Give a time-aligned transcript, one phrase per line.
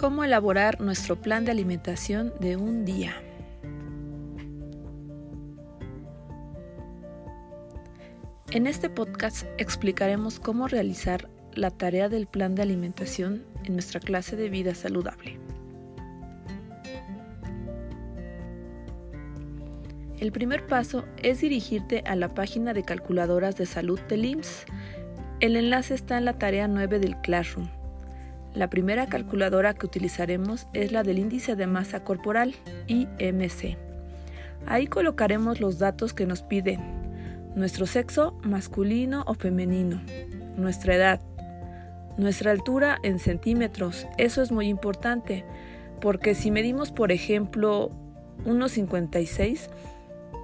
[0.00, 3.12] cómo elaborar nuestro plan de alimentación de un día.
[8.50, 14.36] En este podcast explicaremos cómo realizar la tarea del plan de alimentación en nuestra clase
[14.36, 15.38] de vida saludable.
[20.18, 24.64] El primer paso es dirigirte a la página de calculadoras de salud del IMSS.
[25.40, 27.68] El enlace está en la tarea 9 del Classroom.
[28.54, 32.54] La primera calculadora que utilizaremos es la del índice de masa corporal,
[32.88, 33.76] IMC.
[34.66, 36.80] Ahí colocaremos los datos que nos piden,
[37.54, 40.00] nuestro sexo masculino o femenino,
[40.56, 41.20] nuestra edad,
[42.18, 45.44] nuestra altura en centímetros, eso es muy importante,
[46.00, 47.90] porque si medimos por ejemplo
[48.44, 49.68] 1,56,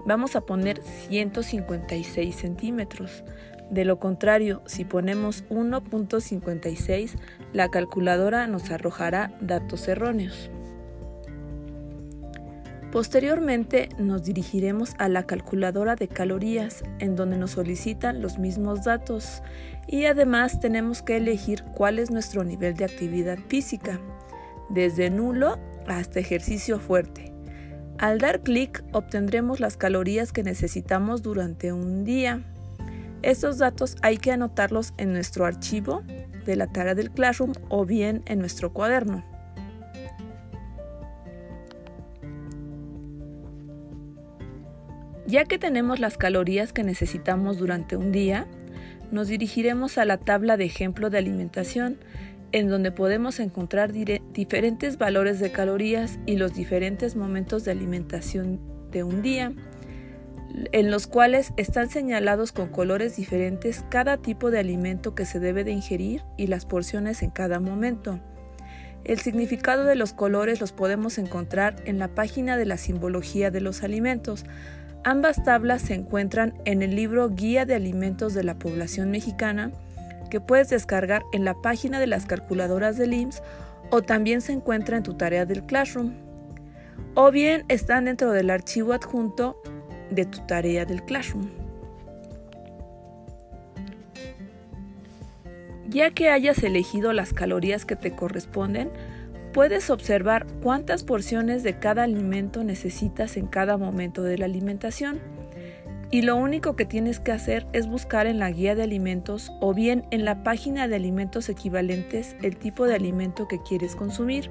[0.07, 3.25] vamos a poner 156 centímetros.
[3.71, 7.17] De lo contrario, si ponemos 1.56,
[7.53, 10.51] la calculadora nos arrojará datos erróneos.
[12.93, 19.43] Posteriormente nos dirigiremos a la calculadora de calorías, en donde nos solicitan los mismos datos
[19.87, 24.01] y además tenemos que elegir cuál es nuestro nivel de actividad física,
[24.71, 27.33] desde nulo hasta ejercicio fuerte.
[27.99, 32.43] Al dar clic obtendremos las calorías que necesitamos durante un día.
[33.23, 36.03] Estos datos hay que anotarlos en nuestro archivo
[36.45, 39.25] de la tarea del Classroom o bien en nuestro cuaderno.
[45.27, 48.47] Ya que tenemos las calorías que necesitamos durante un día,
[49.11, 51.99] nos dirigiremos a la tabla de ejemplo de alimentación,
[52.53, 58.61] en donde podemos encontrar diferentes valores de calorías y los diferentes momentos de alimentación
[58.93, 59.53] de un día
[60.73, 65.65] en los cuales están señalados con colores diferentes cada tipo de alimento que se debe
[65.65, 68.21] de ingerir y las porciones en cada momento.
[69.05, 73.61] El significado de los colores los podemos encontrar en la página de la simbología de
[73.61, 74.45] los alimentos.
[75.05, 79.71] Ambas tablas se encuentran en el libro Guía de Alimentos de la Población Mexicana,
[80.29, 83.43] que puedes descargar en la página de las calculadoras del IMSS
[83.91, 86.13] o también se encuentra en tu tarea del Classroom.
[87.15, 89.57] O bien están dentro del archivo adjunto
[90.11, 91.49] de tu tarea del Classroom.
[95.89, 98.91] Ya que hayas elegido las calorías que te corresponden,
[99.53, 105.21] puedes observar cuántas porciones de cada alimento necesitas en cada momento de la alimentación.
[106.11, 109.75] Y lo único que tienes que hacer es buscar en la guía de alimentos o
[109.75, 114.51] bien en la página de alimentos equivalentes el tipo de alimento que quieres consumir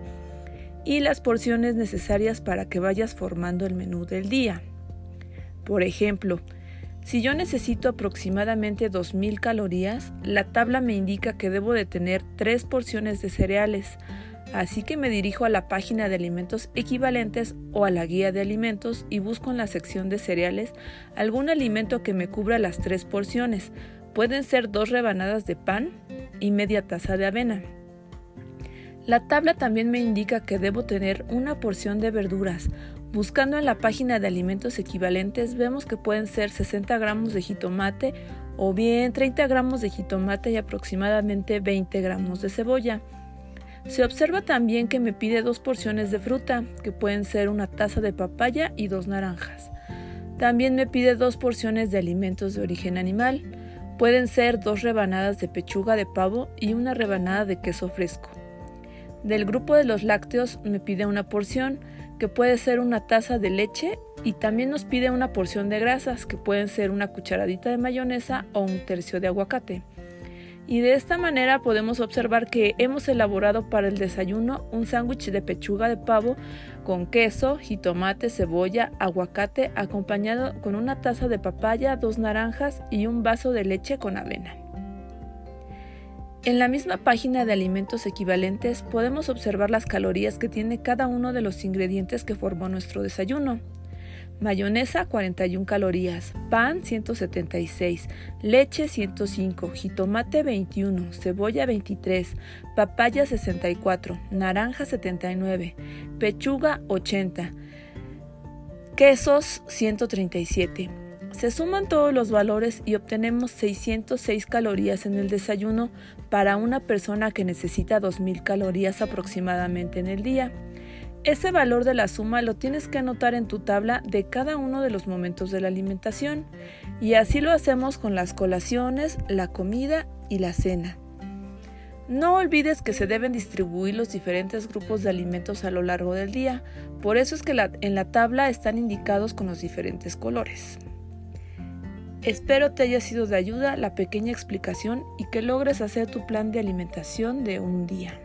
[0.84, 4.62] y las porciones necesarias para que vayas formando el menú del día.
[5.66, 6.40] Por ejemplo,
[7.04, 12.66] si yo necesito aproximadamente 2.000 calorías, la tabla me indica que debo de tener 3
[12.66, 13.98] porciones de cereales,
[14.54, 18.42] así que me dirijo a la página de alimentos equivalentes o a la guía de
[18.42, 20.74] alimentos y busco en la sección de cereales
[21.16, 23.72] algún alimento que me cubra las 3 porciones.
[24.14, 25.90] Pueden ser dos rebanadas de pan
[26.40, 27.64] y media taza de avena.
[29.06, 32.70] La tabla también me indica que debo tener una porción de verduras,
[33.16, 38.14] Buscando en la página de alimentos equivalentes vemos que pueden ser 60 gramos de jitomate
[38.58, 43.00] o bien 30 gramos de jitomate y aproximadamente 20 gramos de cebolla.
[43.88, 48.02] Se observa también que me pide dos porciones de fruta, que pueden ser una taza
[48.02, 49.72] de papaya y dos naranjas.
[50.38, 53.44] También me pide dos porciones de alimentos de origen animal.
[53.98, 58.30] Pueden ser dos rebanadas de pechuga de pavo y una rebanada de queso fresco.
[59.24, 61.80] Del grupo de los lácteos me pide una porción,
[62.20, 66.26] que puede ser una taza de leche y también nos pide una porción de grasas,
[66.26, 69.84] que pueden ser una cucharadita de mayonesa o un tercio de aguacate.
[70.68, 75.44] Y de esta manera podemos observar que hemos elaborado para el desayuno un sándwich de
[75.44, 76.38] pechuga de pavo
[76.84, 83.22] con queso, jitomate, cebolla, aguacate, acompañado con una taza de papaya, dos naranjas y un
[83.22, 84.65] vaso de leche con avena.
[86.46, 91.34] En la misma página de alimentos equivalentes podemos observar las calorías que tiene cada uno
[91.34, 93.60] de los ingredientes que formó nuestro desayuno.
[94.40, 98.08] Mayonesa 41 calorías, pan 176,
[98.44, 102.36] leche 105, jitomate 21, cebolla 23,
[102.76, 105.76] papaya 64, naranja 79,
[106.20, 107.54] pechuga 80,
[108.96, 111.05] quesos 137.
[111.36, 115.90] Se suman todos los valores y obtenemos 606 calorías en el desayuno
[116.30, 120.54] para una persona que necesita 2.000 calorías aproximadamente en el día.
[121.26, 124.82] Ese valor de la suma lo tienes que anotar en tu tabla de cada uno
[124.82, 126.46] de los momentos de la alimentación
[127.02, 130.98] y así lo hacemos con las colaciones, la comida y la cena.
[132.08, 136.32] No olvides que se deben distribuir los diferentes grupos de alimentos a lo largo del
[136.32, 136.64] día,
[137.02, 137.52] por eso es que
[137.82, 140.80] en la tabla están indicados con los diferentes colores.
[142.26, 146.52] Espero te haya sido de ayuda la pequeña explicación y que logres hacer tu plan
[146.52, 148.20] de alimentación de un día.